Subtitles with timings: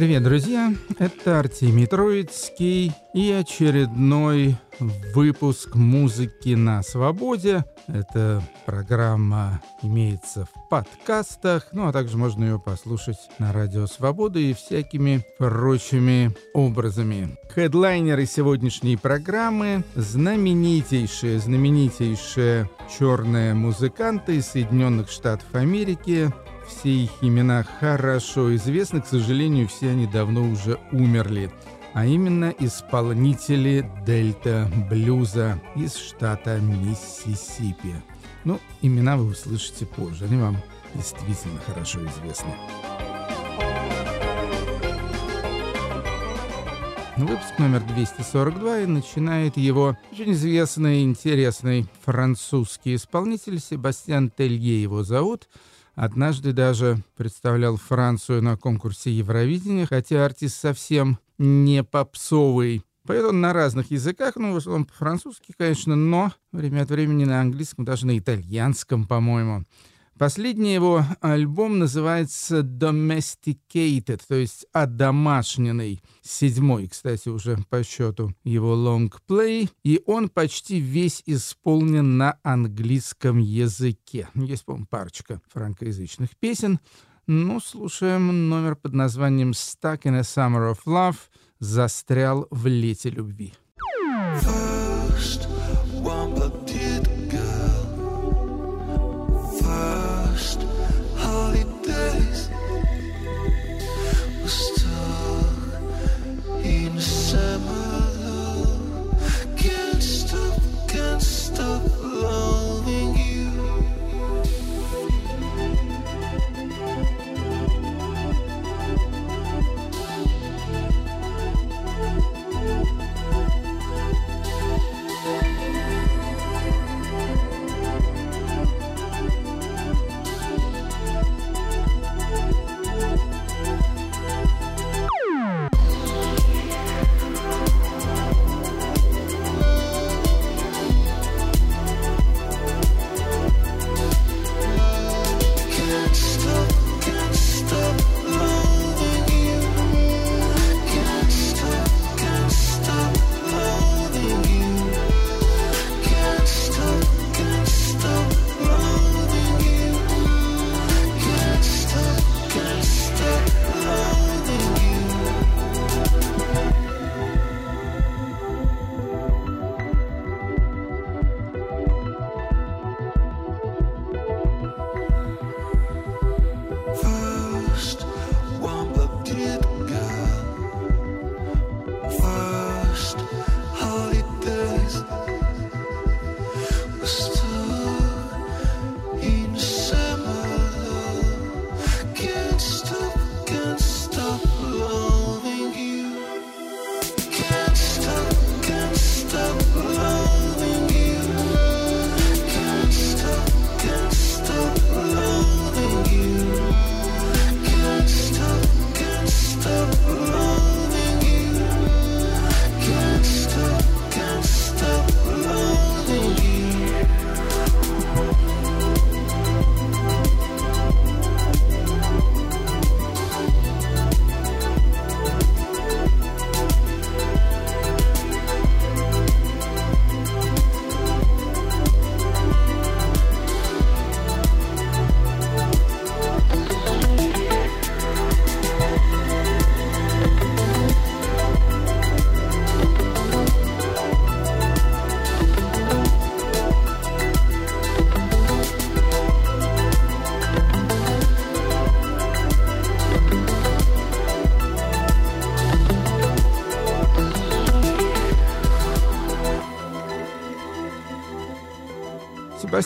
[0.00, 0.72] Привет, друзья!
[0.98, 4.56] Это Артемий Троицкий и очередной
[5.14, 7.66] выпуск музыки на свободе.
[7.86, 14.54] Эта программа имеется в подкастах, ну а также можно ее послушать на Радио Свобода и
[14.54, 17.36] всякими прочими образами.
[17.54, 26.32] Хедлайнеры сегодняшней программы– знаменитейшие, знаменитейшие черные музыканты из Соединенных Штатов Америки,
[26.70, 31.50] все их имена хорошо известны, к сожалению, все они давно уже умерли.
[31.92, 37.94] А именно исполнители дельта блюза из штата Миссисипи.
[38.44, 40.56] Ну, имена вы услышите позже, они вам
[40.94, 42.54] действительно хорошо известны.
[47.16, 55.48] Выпуск номер 242 и начинает его очень известный интересный французский исполнитель Себастьян Телье его зовут–
[55.94, 62.84] Однажды даже представлял Францию на конкурсе Евровидения, хотя артист совсем не попсовый.
[63.06, 67.40] Поет он на разных языках, ну, в основном по-французски, конечно, но время от времени на
[67.40, 69.64] английском, даже на итальянском, по-моему.
[70.20, 76.02] Последний его альбом называется Domesticated, то есть «Одомашненный».
[76.20, 79.70] Седьмой, кстати, уже по счету его лонгплей.
[79.82, 84.28] И он почти весь исполнен на английском языке.
[84.34, 86.80] Есть, по-моему, парочка франкоязычных песен.
[87.26, 91.16] Ну, слушаем номер под названием «Stuck in a Summer of Love»
[91.60, 93.54] «Застрял в лете любви».
[94.42, 95.48] First,
[95.94, 96.59] Себастьян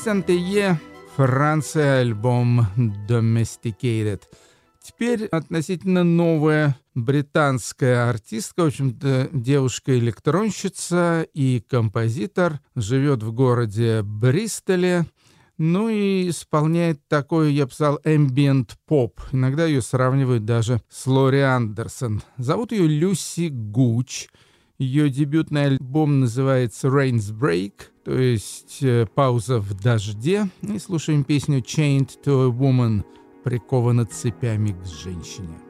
[0.04, 0.78] Тее,
[1.16, 2.66] Франция, альбом
[3.08, 4.20] Domesticated.
[4.82, 15.06] Теперь относительно новая британская артистка, в общем-то, девушка-электронщица и композитор, живет в городе Бристоле,
[15.56, 19.22] ну и исполняет такой, я сказал, ambient поп.
[19.32, 22.20] Иногда ее сравнивают даже с Лори Андерсон.
[22.36, 24.28] Зовут ее Люси Гуч.
[24.78, 27.74] Ее дебютный альбом называется Rain's Break,
[28.04, 30.48] то есть э, пауза в дожде.
[30.62, 33.04] И слушаем песню Chained to a Woman,
[33.44, 35.63] прикована цепями к женщине.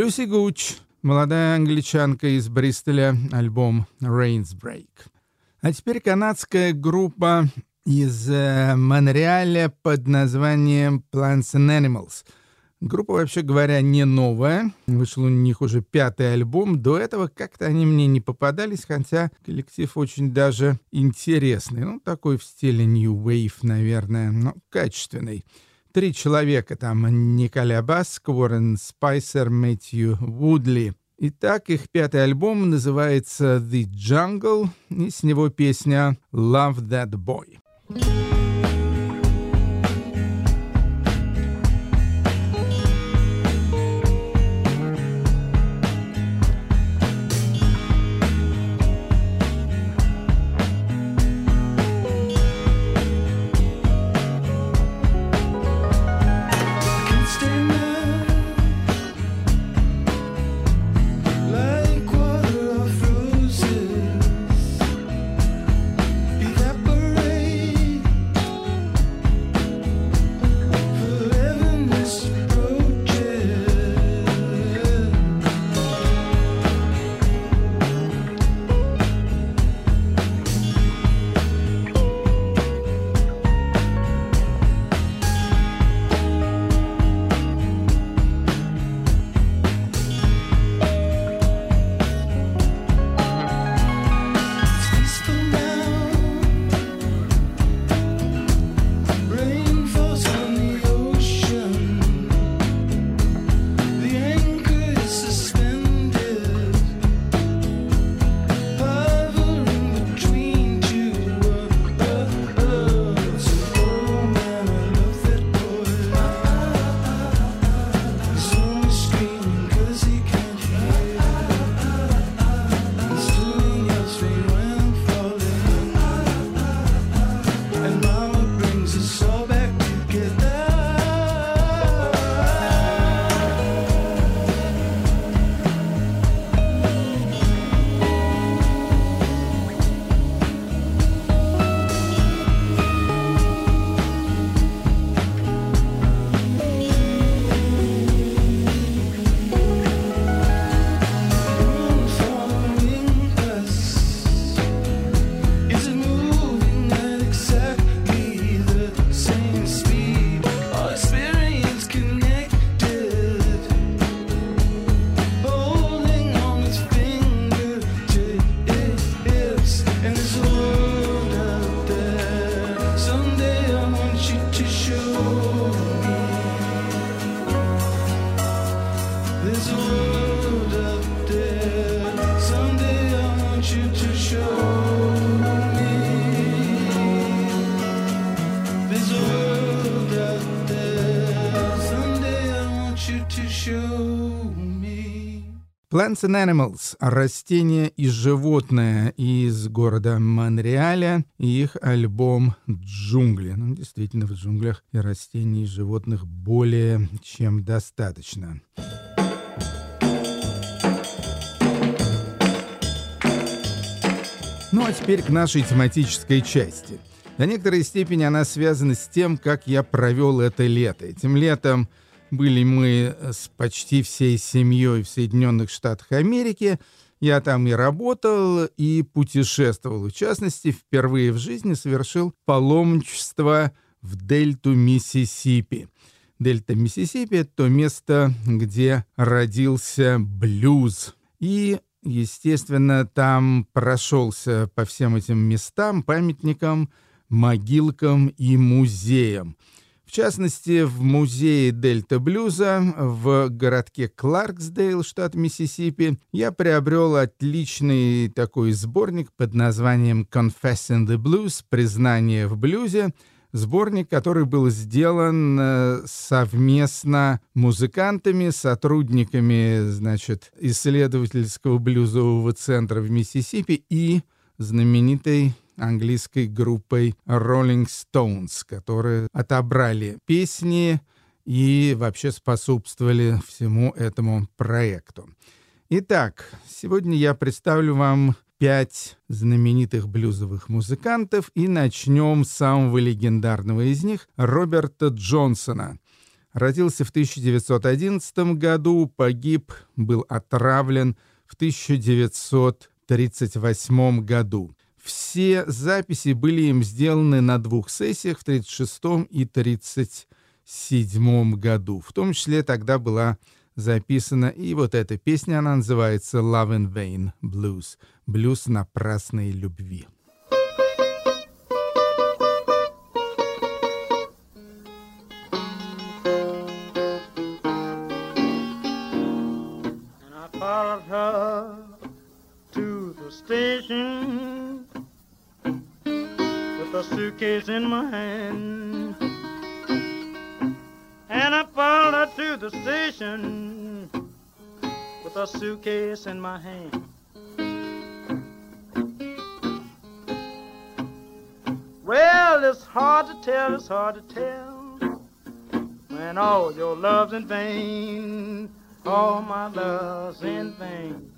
[0.00, 4.88] Люси Гуч, молодая англичанка из Бристоля, альбом «Rains Break».
[5.60, 7.46] А теперь канадская группа
[7.84, 12.24] из э, Монреаля под названием Plants and Animals.
[12.80, 14.72] Группа, вообще говоря, не новая.
[14.86, 16.80] Вышел у них уже пятый альбом.
[16.80, 21.84] До этого как-то они мне не попадались, хотя коллектив очень даже интересный.
[21.84, 25.44] Ну, такой в стиле New Wave, наверное, но качественный.
[25.92, 27.36] Три человека там.
[27.36, 30.94] Николя Баск, Уоррен Спайсер, Мэтью Вудли.
[31.18, 37.58] Итак, их пятый альбом называется «The Jungle», и с него песня «Love That Boy».
[196.10, 203.52] Plants and Animals— растения и животные из города Монреаля и их альбом «Джунгли».
[203.52, 208.60] Ну, действительно, в джунглях и растений, и животных более чем достаточно.
[214.72, 216.98] Ну а теперь к нашей тематической части.
[217.38, 221.06] До некоторой степени она связана с тем, как я провел это лето.
[221.06, 221.88] Этим летом
[222.30, 226.78] были мы с почти всей семьей в Соединенных Штатах Америки.
[227.20, 230.08] Я там и работал, и путешествовал.
[230.08, 235.88] В частности, впервые в жизни совершил паломничество в дельту Миссисипи.
[236.38, 241.14] Дельта Миссисипи— то место, где родился блюз.
[241.38, 246.90] И, естественно, там прошелся по всем этим местам, памятникам,
[247.28, 249.56] могилкам и музеям.
[250.10, 258.72] В частности, в музее Дельта Блюза в городке Кларксдейл, штат Миссисипи, я приобрел отличный такой
[258.72, 263.14] сборник под названием «Confessing the Blues»— «Признание в блюзе»,
[263.52, 274.22] Сборник, который был сделан э, совместно музыкантами, сотрудниками, значит, исследовательского блюзового центра в Миссисипи и
[274.58, 281.00] знаменитой английской группой Rolling Stones, которые отобрали песни
[281.44, 285.28] и вообще способствовали всему этому проекту.
[285.88, 294.04] Итак, сегодня я представлю вам пять знаменитых блюзовых музыкантов и начнем с самого легендарного из
[294.04, 295.98] них Роберта Джонсона.
[296.52, 304.74] Родился в 1911 году, погиб, был отравлен в 1938 году.
[305.02, 312.00] Все записи были им сделаны на двух сессиях в 1936 и 1937 году.
[312.00, 313.38] В том числе тогда была
[313.76, 320.06] записана и вот эта песня, она называется «Love in Vain Blues»— «Блюз напрасной любви».
[337.50, 339.16] In my hand.
[341.28, 344.08] And I followed to the station
[345.24, 347.04] with a suitcase in my hand.
[352.04, 355.20] Well, it's hard to tell, it's hard to tell
[356.08, 358.70] when all your love's in vain,
[359.04, 361.32] all my love's in vain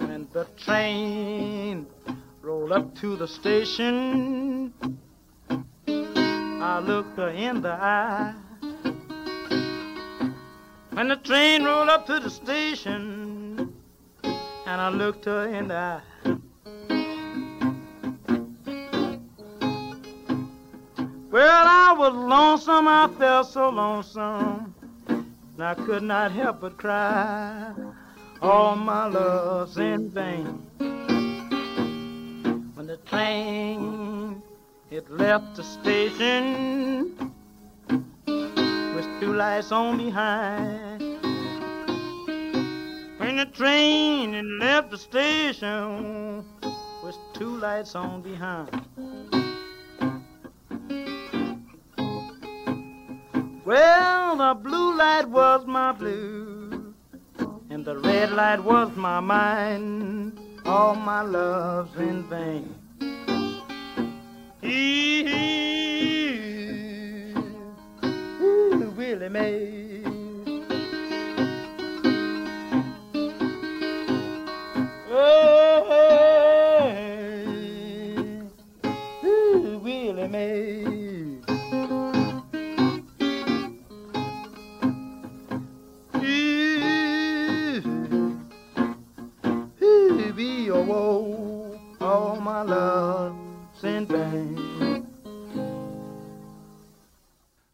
[0.00, 1.86] When the train
[2.72, 4.72] up to the station.
[5.48, 8.34] I looked her in the eye.
[10.90, 13.72] When the train rolled up to the station,
[14.22, 16.02] and I looked her in the eye.
[21.30, 24.74] Well, I was lonesome, I felt so lonesome,
[25.08, 27.74] and I could not help but cry
[28.44, 30.93] all my love's in vain.
[32.84, 34.42] When the train
[34.90, 37.32] it left the station
[37.88, 41.00] with two lights on behind.
[43.16, 46.44] When the train it left the station
[47.02, 48.68] with two lights on behind.
[53.64, 56.92] Well, the blue light was my blue
[57.70, 60.43] and the red light was my mind.
[60.66, 62.74] All my love's in vain.
[64.62, 65.22] He,
[68.96, 70.02] Willie Mae.
[75.10, 75.90] Oh,
[79.82, 80.93] Willie Mae.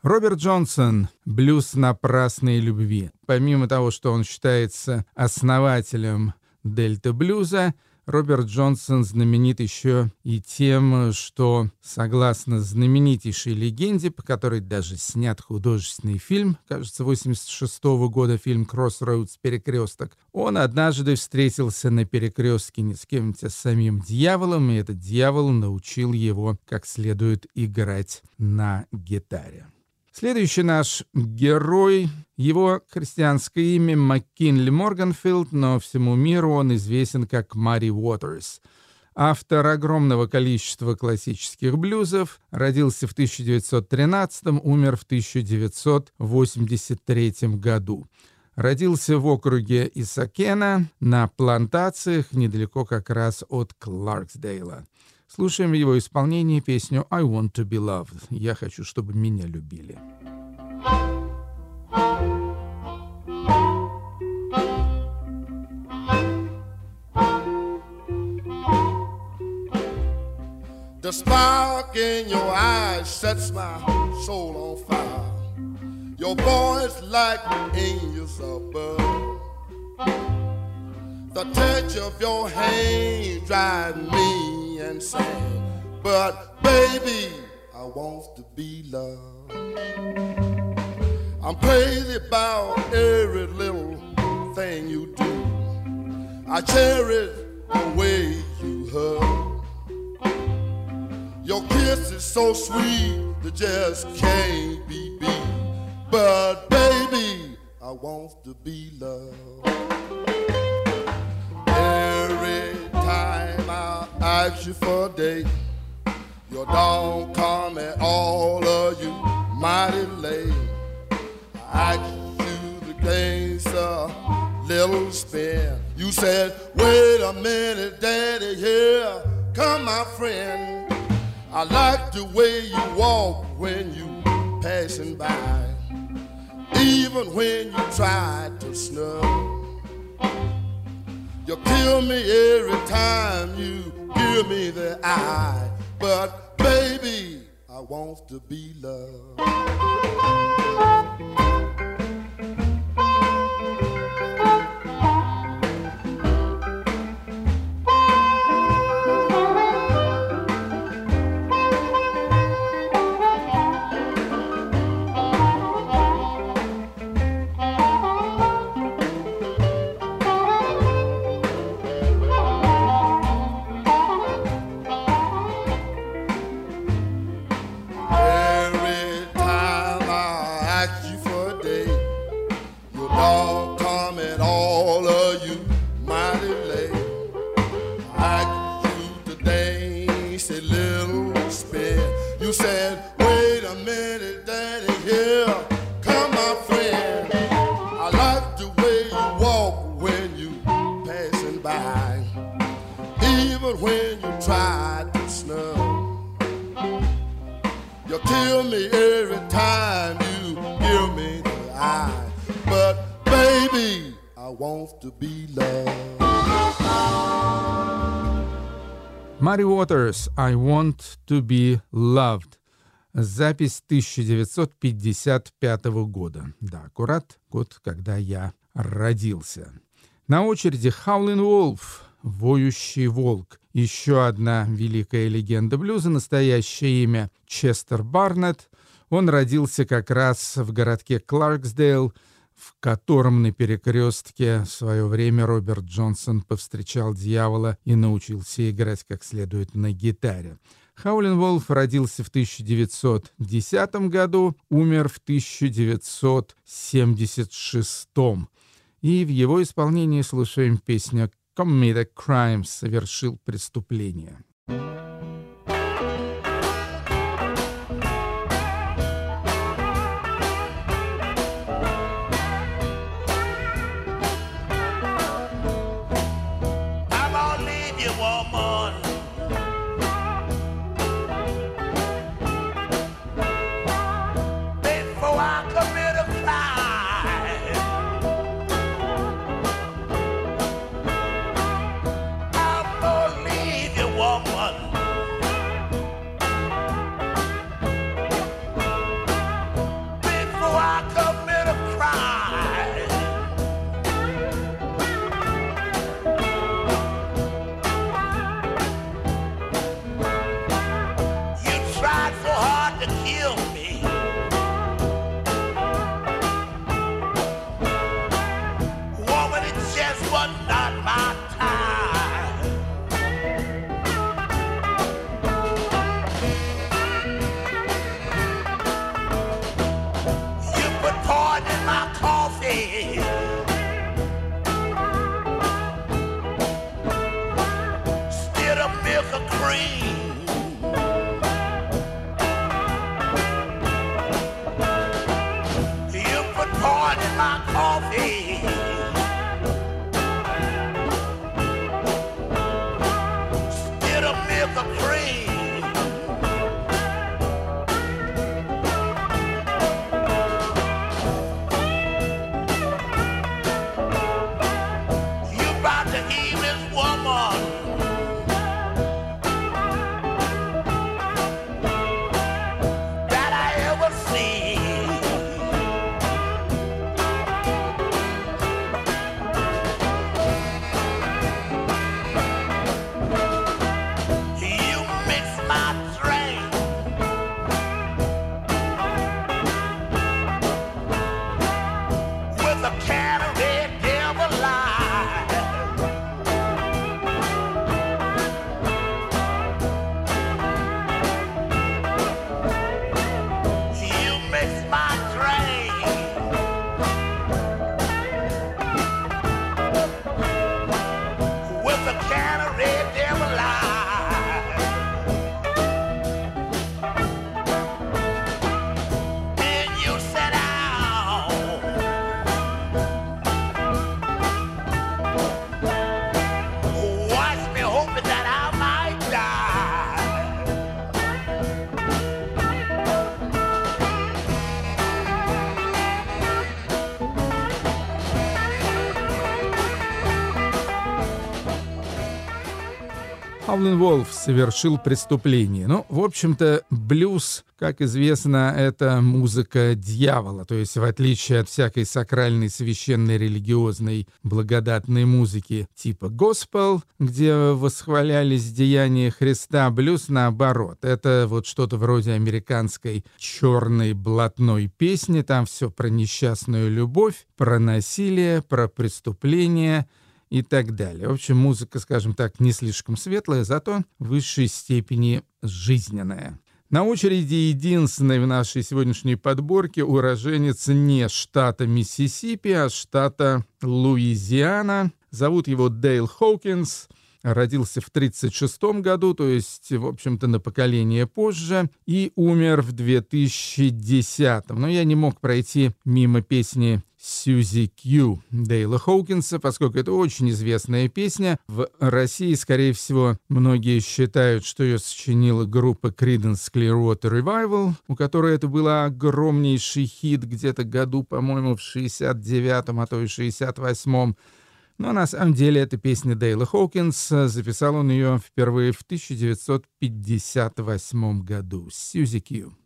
[0.03, 3.11] Роберт Джонсон «Блюз напрасной любви».
[3.27, 7.75] Помимо того, что он считается основателем дельта-блюза,
[8.11, 16.19] Роберт Джонсон знаменит еще и тем, что, согласно знаменитейшей легенде, по которой даже снят художественный
[16.19, 19.37] фильм, кажется, 86 -го года фильм «Кроссроудс.
[19.41, 24.99] Перекресток», он однажды встретился на перекрестке не с кем-нибудь, а с самим дьяволом, и этот
[24.99, 29.67] дьявол научил его как следует играть на гитаре.
[30.13, 37.91] Следующий наш герой, его христианское имя МакКинли Морганфилд, но всему миру он известен как Мари
[37.91, 38.61] Уотерс.
[39.15, 48.09] Автор огромного количества классических блюзов, родился в 1913, умер в 1983 году.
[48.57, 54.89] Родился в округе Исакена на плантациях недалеко как раз от Кларксдейла.
[55.33, 59.97] Слушаем его исполнение песню «I want to be loved»— «Я хочу, чтобы меня любили».
[71.01, 73.79] The spark in your eyes sets my
[74.27, 76.17] soul on fire.
[76.19, 77.41] Your voice like
[77.75, 79.41] angels above.
[81.33, 84.50] The touch of your hand drives me
[84.81, 85.63] insane.
[86.03, 87.33] But baby,
[87.75, 89.53] I want to be loved.
[91.43, 93.97] I'm crazy about every little
[94.55, 96.45] thing you do.
[96.49, 97.37] I cherish
[97.73, 99.65] the way you hug.
[101.45, 105.43] Your kiss is so sweet that just can't be beat.
[106.11, 110.30] But baby, I want to be loved.
[114.51, 115.47] Ask you for a date.
[116.51, 119.11] Your dog come at all of you
[119.55, 120.53] mighty late.
[121.73, 124.13] I asked you to gaze a
[124.67, 125.79] little spin.
[125.97, 129.23] You said, wait a minute, daddy, here
[129.55, 130.93] come my friend.
[131.53, 134.23] I like the way you walk when you
[134.63, 135.67] passing by.
[136.77, 139.60] Even when you try to snub,
[141.47, 142.23] you kill me
[142.57, 145.69] every time you give me the eye.
[145.99, 149.41] But baby, I want to be loved.
[219.41, 222.59] Мари Уотерс «I want to be loved».
[223.13, 226.53] Запись 1955 года.
[226.61, 229.73] Да, аккурат год, когда я родился.
[230.29, 233.60] На очереди Howlin' Wolf «Воющий волк».
[233.73, 238.69] Еще одна великая легенда блюза, настоящее имя Честер Барнетт.
[239.09, 242.13] Он родился как раз в городке Кларксдейл–
[242.61, 249.25] в котором на перекрестке в свое время Роберт Джонсон повстречал дьявола и научился играть как
[249.25, 250.59] следует на гитаре.
[250.95, 258.09] Хаулин Волф родился в 1910 году, умер в 1976.
[259.01, 264.45] И в его исполнении слушаем песню «Commit a Crime»— «Совершил преступление».
[312.11, 313.70] tried so hard to kill.
[443.71, 445.87] Хавлин Волф совершил преступление.
[445.87, 450.65] Ну, в общем-то, блюз, как известно, это музыка дьявола.
[450.65, 458.73] То есть, в отличие от всякой сакральной, священной, религиозной, благодатной музыки типа госпел, где восхвалялись
[458.73, 461.05] деяния Христа, блюз наоборот.
[461.05, 465.43] Это вот что-то вроде американской черной блатной песни.
[465.43, 470.09] Там все про несчастную любовь, про насилие, про преступление—
[470.51, 471.29] и так далее.
[471.29, 476.59] В общем, музыка, скажем так, не слишком светлая, зато в высшей степени жизненная.
[476.91, 485.13] На очереди единственный в нашей сегодняшней подборке уроженец не штата Миссисипи, а штата Луизиана.
[485.31, 487.09] Зовут его Дейл Хоукинс—
[487.43, 494.71] родился в 1936 году, то есть, в общем-то, на поколение позже, и умер в 2010.
[494.71, 501.11] Но я не мог пройти мимо песни Сьюзи Кью Дейла Хоукинса, поскольку это очень известная
[501.11, 501.59] песня.
[501.69, 508.55] В России, скорее всего, многие считают, что ее сочинила группа Creedence Clearwater Revival, у которой
[508.55, 514.35] это был огромнейший хит где-то году, по-моему, в 69-м, а то и 68-м.
[514.97, 521.91] Но на самом деле эта песня Дейла Хоукинс, записал он ее впервые в 1958 году.
[521.91, 522.80] Сьюзи Кью.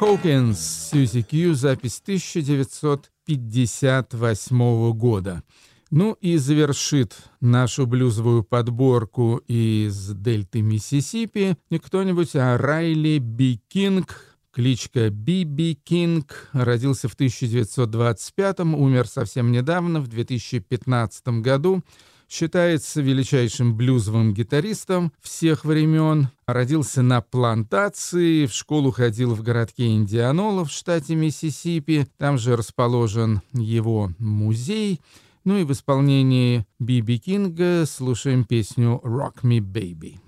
[0.00, 5.42] Хоукинс, Suzie Q, запись 1958 года.
[5.90, 14.38] Ну и завершит нашу блюзовую подборку из дельты Миссисипи не кто-нибудь, а Райли Би Кинг,
[14.52, 21.82] кличка Би Би Кинг, родился в 1925 умер совсем недавно, в 2015 году
[22.30, 26.28] считается величайшим блюзовым гитаристом всех времен.
[26.46, 32.06] Родился на плантации, в школу ходил в городке Индианола в штате Миссисипи.
[32.16, 35.00] Там же расположен его музей.
[35.44, 40.18] Ну и в исполнении Биби Кинга слушаем песню «Rock Me Baby».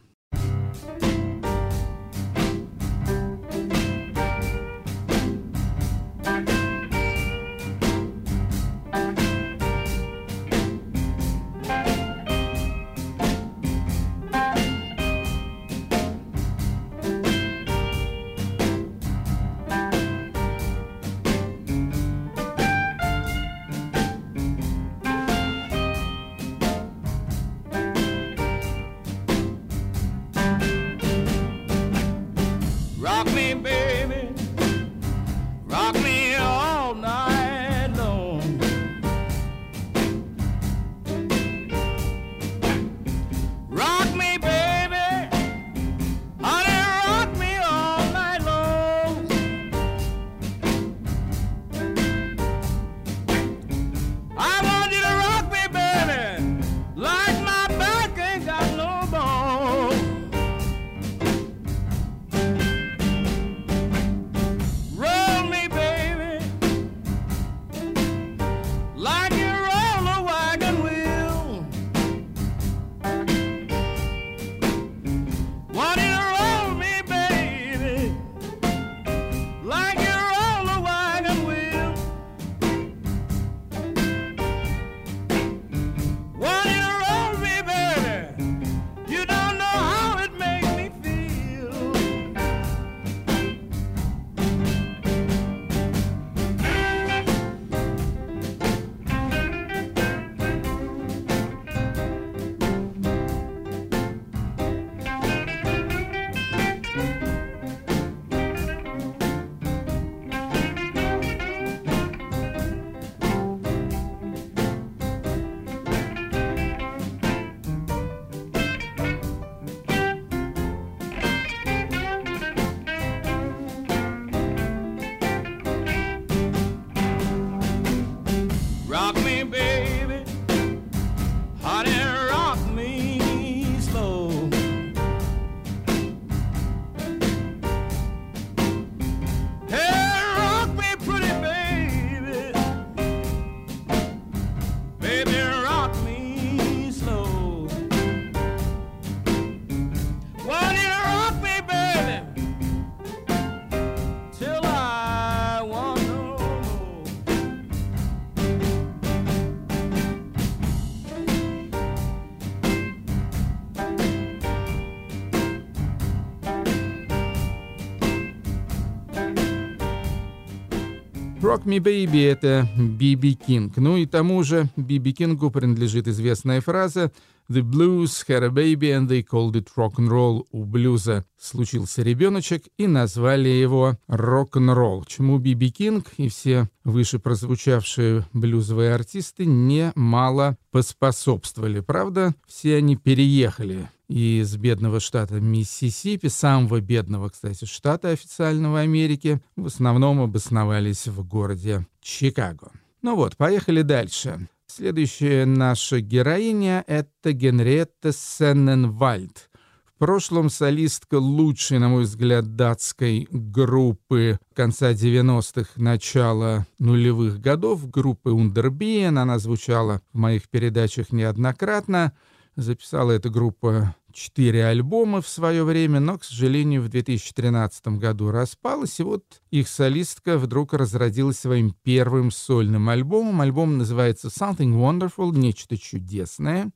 [171.62, 173.76] Rock Me Baby— это Би Би Кинг.
[173.76, 177.12] Ну и тому же Би Би Кингу принадлежит известная фраза
[177.52, 180.46] «The blues had a baby and they called it rock-and-roll».
[180.52, 187.18] У блюза случился ребеночек и назвали его рок-н-ролл, чему Би Би Кинг и все выше
[187.18, 191.80] прозвучавшие блюзовые артисты немало поспособствовали.
[191.80, 199.66] Правда, все они переехали из бедного штата Миссисипи, самого бедного, кстати, штата официального Америки, в
[199.66, 202.72] основном обосновались в городе Чикаго.
[203.02, 204.48] Ну вот, поехали дальше.
[204.74, 209.50] Следующая наша героиня— это Генриетта Сенненвальд.
[209.84, 218.30] В прошлом солистка лучшей, на мой взгляд, датской группы конца 90-х, начала нулевых годов, группы
[218.30, 219.18] Underbien.
[219.18, 222.14] Она звучала в моих передачах неоднократно.
[222.56, 229.00] Записала эта группа четыре альбома в свое время, но, к сожалению, в 2013 году распалась,
[229.00, 233.40] и вот их солистка вдруг разродилась своим первым сольным альбомом.
[233.40, 236.70] Альбом называется «Something Wonderful», нечто чудесное.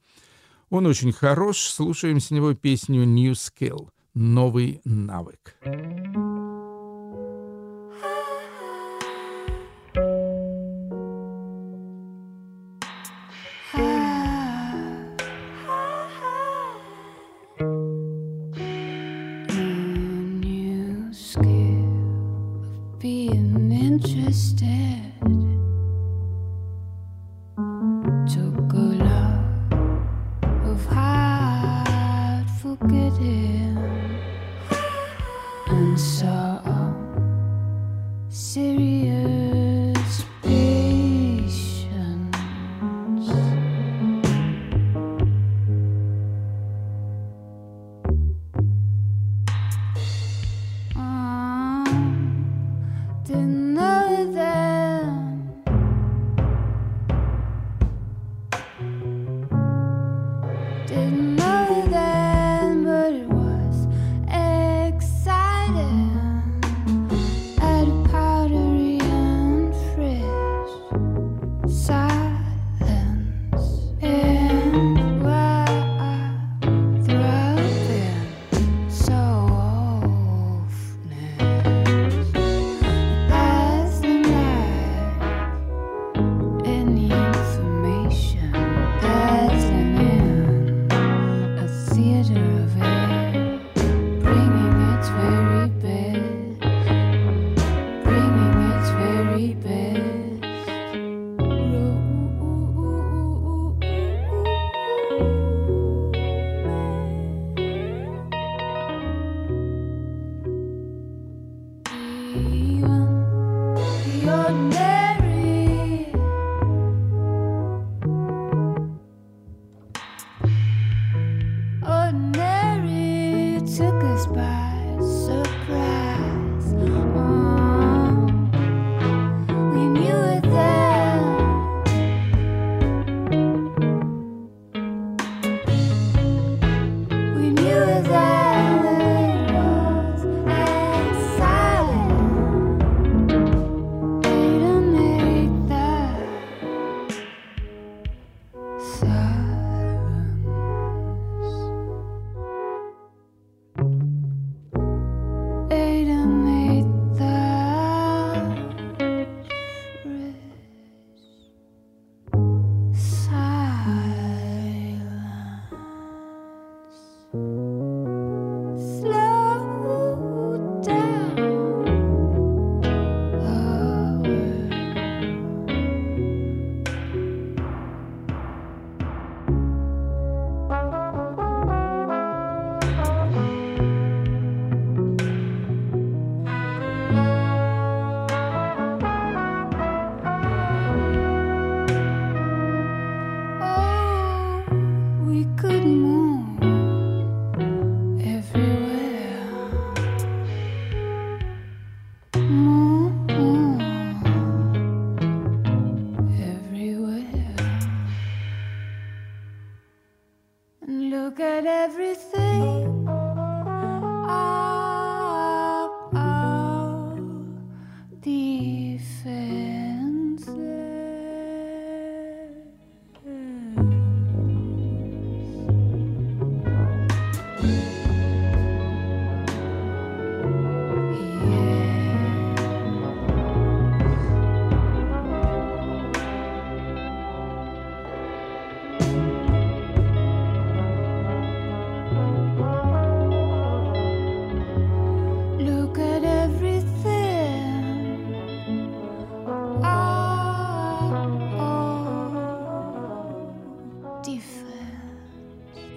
[0.70, 5.56] Он очень хорош, слушаем с него песню «New Skill», новый навык.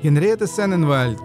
[0.09, 1.21] Генриетта Сенненвальд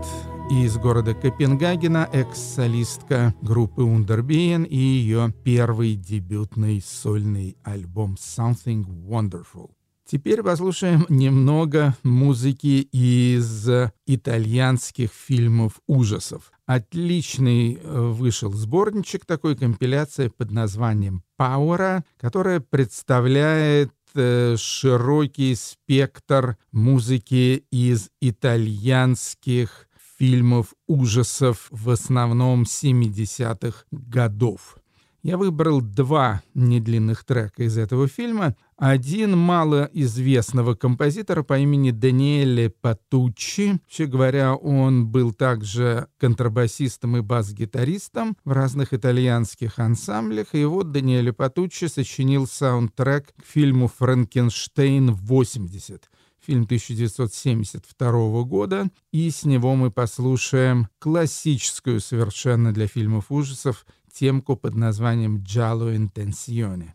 [0.51, 9.70] из города Копенгагена, экс-солистка группы Underbeing и ее первый дебютный сольный альбом «Something Wonderful».
[10.07, 13.66] Теперь послушаем немного музыки из
[14.07, 16.53] итальянских фильмов ужасов.
[16.66, 28.11] Отличный э, вышел сборничек такой компиляции под названием «Пауэра», которая представляет широкий спектр музыки из
[28.21, 29.89] итальянских
[30.19, 34.77] фильмов ужасов, в основном 70-х годов.
[35.25, 38.55] Я выбрал два недлинных трека из этого фильма.
[38.77, 43.81] Один малоизвестного композитора по имени Даниэле Патуччи.
[43.85, 50.49] Вообще говоря, он был также контрабасистом и бас-гитаристом в разных итальянских ансамблях.
[50.53, 56.03] И вот Даниэле Патуччи сочинил саундтрек к фильму «Франкенштейн 80»
[56.45, 64.75] фильм 1972 года, и с него мы послушаем классическую совершенно для фильмов ужасов темку под
[64.77, 66.95] названием «Giallo Intenzione».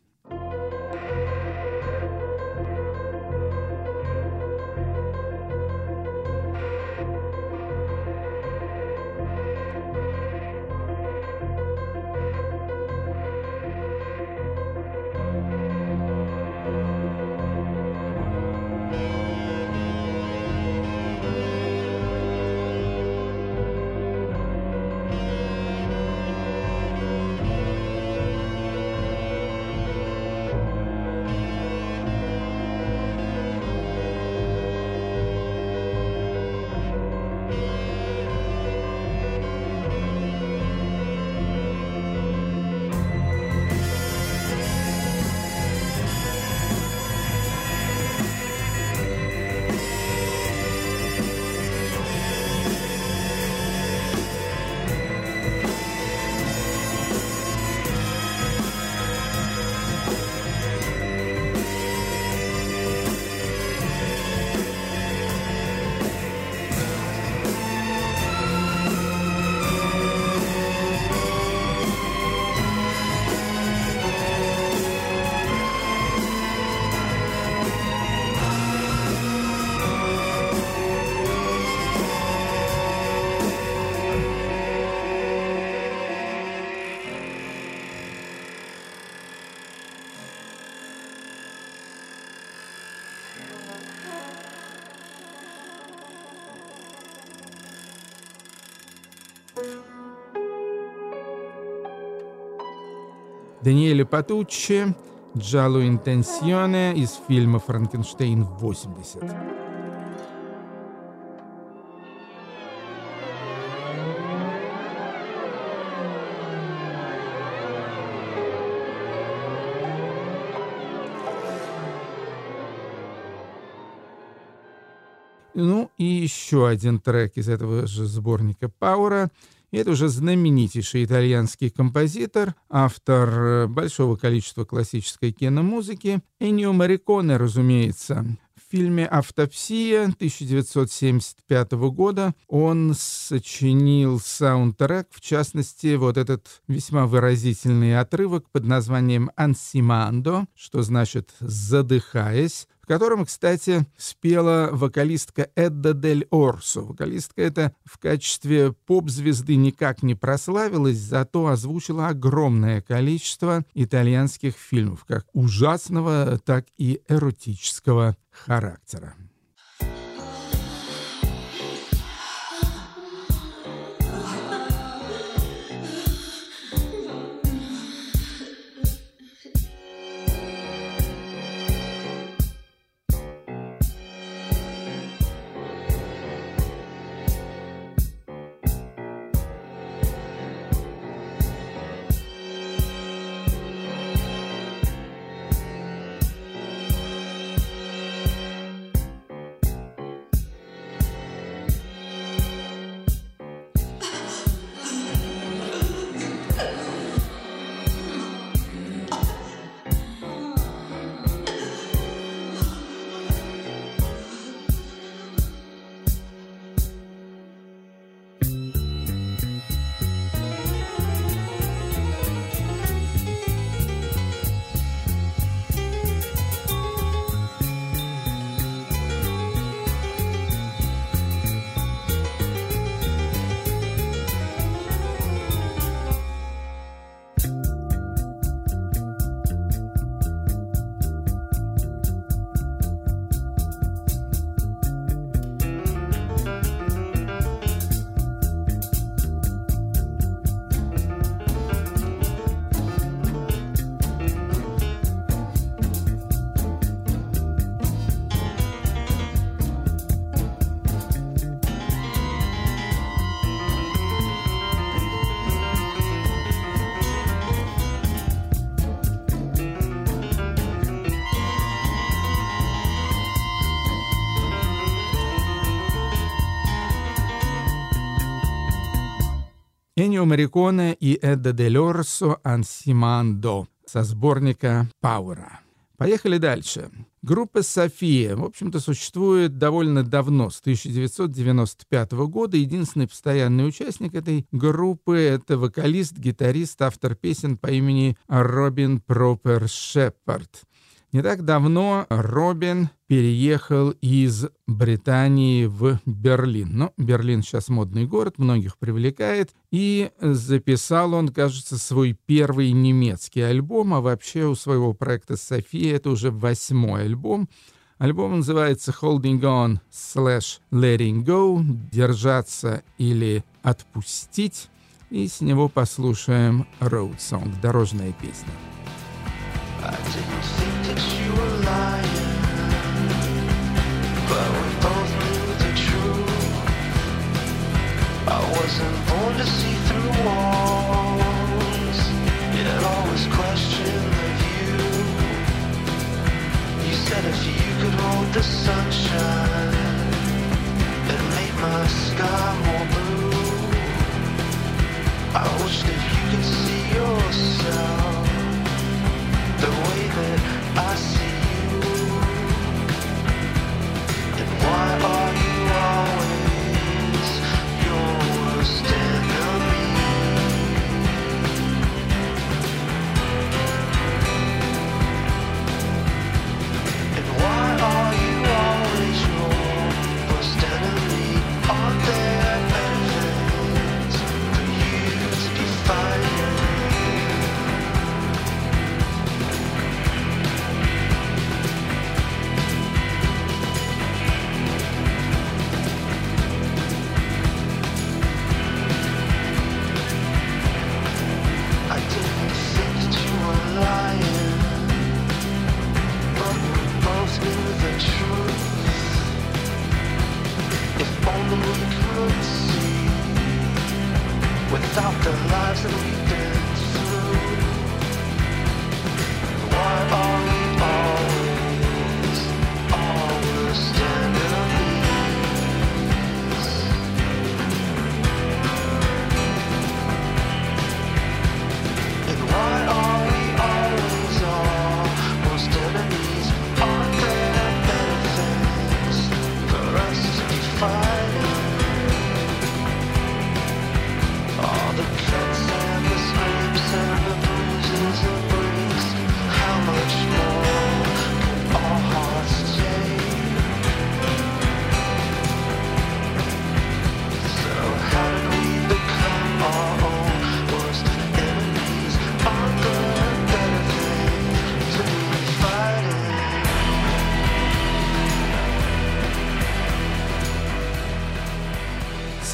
[103.62, 104.96] Даниэле Патуччи
[105.38, 109.36] «Джалу Интенсионе» из фильма «Франкенштейн 80».
[125.54, 129.30] Ну и еще один трек из этого же сборника Паура—
[129.78, 138.26] это уже знаменитейший итальянский композитор, автор э, большого количества классической киномузыки, Эннио Мариконе, разумеется.
[138.56, 148.50] В фильме «Автопсия» 1975 года он сочинил саундтрек, в частности, вот этот весьма выразительный отрывок
[148.52, 156.82] под названием «Ансимандо», что значит «задыхаясь», котором, кстати, спела вокалистка Эдда Дель Орсо.
[156.82, 165.28] Вокалистка эта в качестве поп-звезды никак не прославилась, зато озвучила огромное количество итальянских фильмов, как
[165.34, 169.14] ужасного, так и эротического характера.
[280.10, 285.60] Энио Мариконе и Эдда Дель Орсо «Ансимандо» со сборника «Пауэра».
[285.98, 286.90] Поехали дальше.
[287.22, 292.58] Группа «София», в общем-то, существует довольно давно, с 1995 года.
[292.58, 300.64] Единственный постоянный участник этой группы— это вокалист, гитарист, автор песен по имени Робин Пропер Шепард.
[301.12, 306.70] Не так давно Робин переехал из Британии в Берлин.
[306.72, 309.50] Но Берлин сейчас модный город, многих привлекает.
[309.72, 316.12] И записал он, кажется, свой первый немецкий альбом, а вообще у своего проекта «София» это
[316.12, 317.50] уже восьмой альбом.
[317.98, 324.70] Альбом называется «Holding On slash Letting Go»— «Держаться» или «Отпустить».
[325.10, 328.54] И с него послушаем «Road Song»— дорожная песня.
[329.90, 332.38] I didn't think that you were lying?
[334.30, 336.54] But we both knew the truth.
[338.28, 342.00] I wasn't born to see through walls.
[342.54, 344.78] Yet always question the view.
[346.86, 350.14] You said if you could hold the sunshine,
[351.14, 353.34] it made my sky more blue.
[355.34, 358.29] I wish that you could see yourself
[364.62, 365.29] why are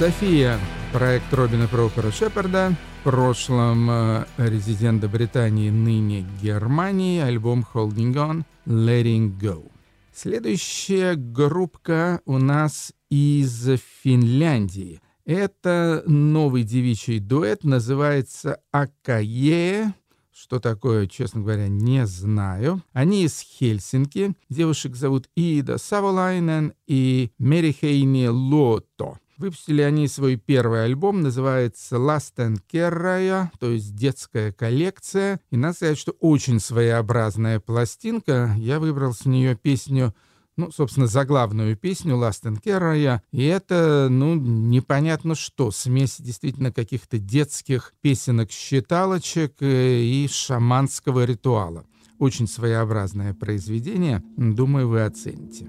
[0.05, 0.59] София,
[0.93, 9.35] проект Робина Пропера Шепарда, в прошлом э, резидента Британии, ныне Германии, альбом Holding On, Letting
[9.39, 9.71] Go.
[10.13, 13.67] Следующая группка у нас из
[14.03, 15.01] Финляндии.
[15.25, 19.91] Это новый девичий дуэт, называется Акае.
[20.31, 22.83] Что такое, честно говоря, не знаю.
[22.93, 24.35] Они из Хельсинки.
[24.49, 29.17] Девушек зовут Ида Саволайнен и Мерихейни Лото.
[29.37, 35.41] Выпустили они свой первый альбом, называется Lasten Kerraya, то есть детская коллекция.
[35.51, 38.55] И надо сказать, что очень своеобразная пластинка.
[38.57, 40.13] Я выбрал с нее песню
[40.57, 43.19] ну, собственно, заглавную песню Lasten Kerraya.
[43.31, 45.71] И это, ну, непонятно что.
[45.71, 51.85] Смесь действительно каких-то детских песенок-считалочек э, и шаманского ритуала.
[52.19, 54.23] Очень своеобразное произведение.
[54.37, 55.67] Думаю, вы оцените.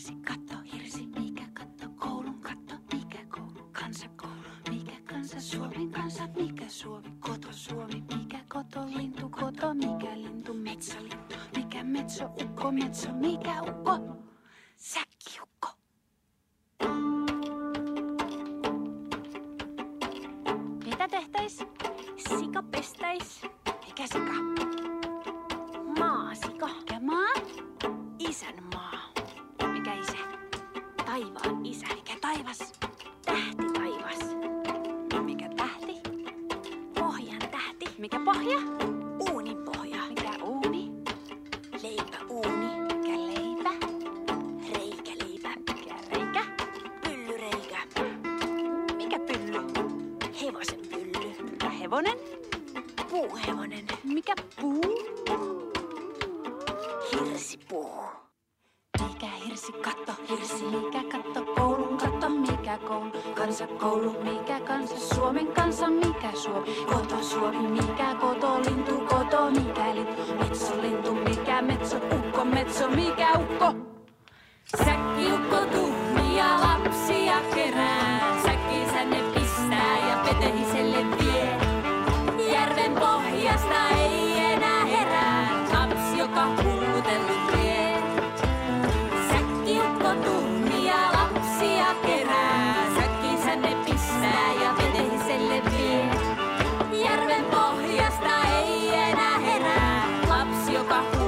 [0.00, 0.14] Hirsi?
[0.26, 1.06] Katto hirsi.
[1.06, 1.88] Mikä katto?
[1.96, 2.74] Koulun katto.
[2.92, 3.68] Mikä koulu?
[3.72, 4.34] Kansakoulu.
[4.70, 5.40] Mikä kansa?
[5.40, 6.28] Suomi kansa.
[6.36, 7.12] Mikä Suomi?
[7.20, 8.04] Koto Suomi.
[8.16, 8.86] Mikä koto?
[8.96, 9.74] Lintu koto.
[9.74, 10.54] Mikä lintu?
[10.54, 11.34] Metsälintu.
[11.56, 12.24] Mikä metso?
[12.42, 13.12] Ukko metso.
[13.12, 14.19] Mikä ukko?
[100.80, 101.19] your back.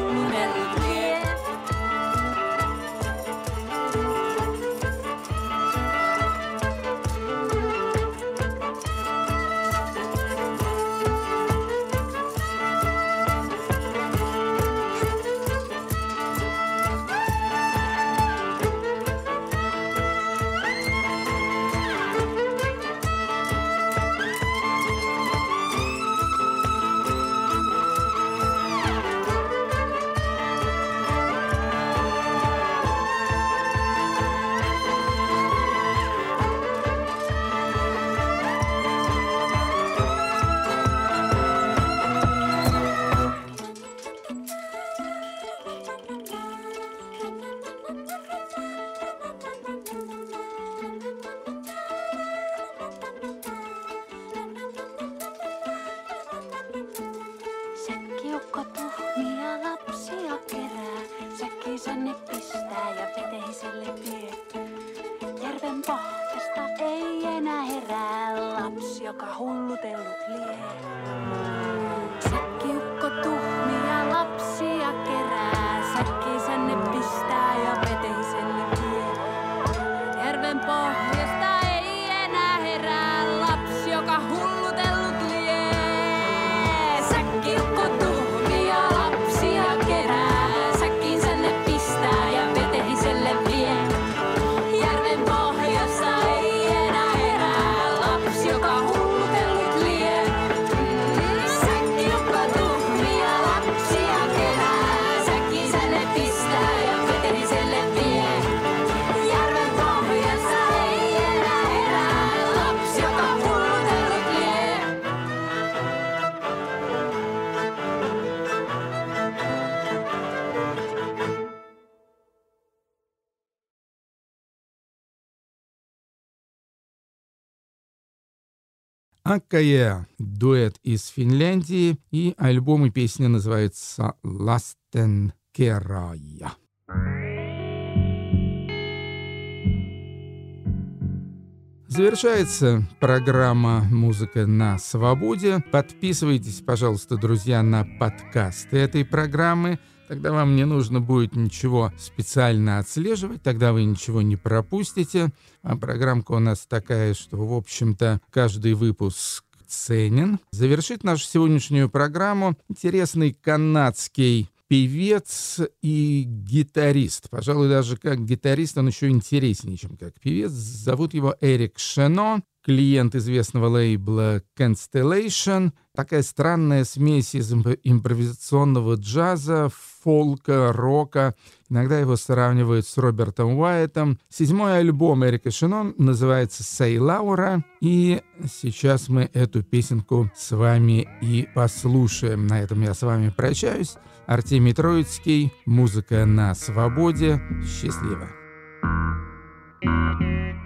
[129.24, 136.54] Аккая– дуэт из Финляндии, и альбом и песня называется «Ластен Керая».
[141.86, 145.62] Завершается программа «Музыка на свободе».
[145.70, 149.78] Подписывайтесь, пожалуйста, друзья, на подкасты этой программы.
[150.12, 155.30] Тогда вам не нужно будет ничего специально отслеживать, тогда вы ничего не пропустите.
[155.62, 160.38] А программка у нас такая, что, в общем-то, каждый выпуск ценен.
[160.50, 167.30] Завершит нашу сегодняшнюю программу интересный канадский певец и гитарист.
[167.30, 170.50] Пожалуй, даже как гитарист он еще интереснее, чем как певец.
[170.50, 172.42] Зовут его Эрик Шено.
[172.62, 175.72] клиент известного лейбла Constellation.
[175.94, 179.70] Такая странная смесь из импровизационного джаза,
[180.02, 181.34] фолка, рока.
[181.68, 184.18] Иногда его сравнивают с Робертом Уайтом.
[184.30, 187.62] Седьмой альбом Эрика Шинон называется «Сей Лаура».
[187.82, 188.22] И
[188.62, 192.46] сейчас мы эту песенку с вами и послушаем.
[192.46, 193.96] На этом я с вами прощаюсь.
[194.26, 195.52] Артемий Троицкий.
[195.66, 197.38] Музыка на свободе.
[197.66, 198.28] Счастливо.
[199.84, 200.61] the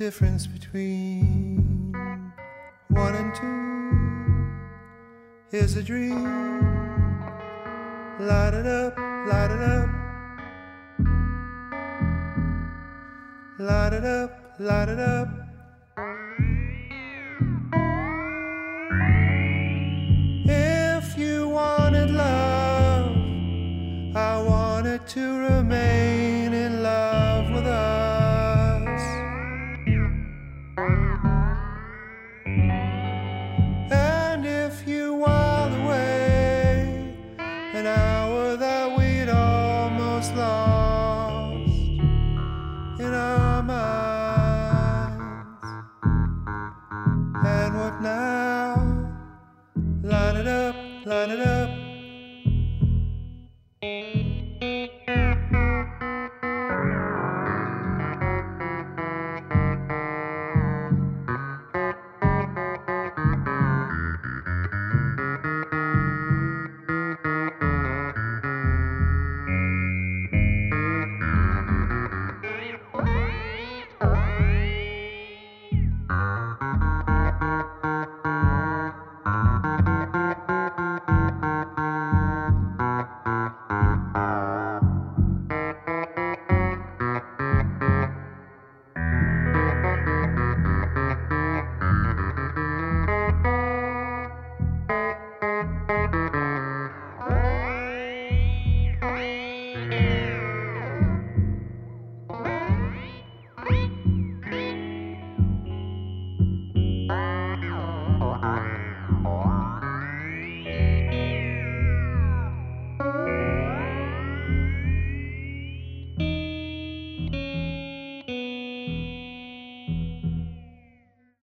[0.00, 1.92] difference between
[2.88, 4.48] one and two
[5.54, 6.24] is a dream.
[8.18, 8.96] Light it up,
[9.28, 9.90] light it up.
[13.58, 15.28] Light it up, light it up.
[20.48, 23.16] If you wanted love,
[24.16, 26.09] I wanted to remain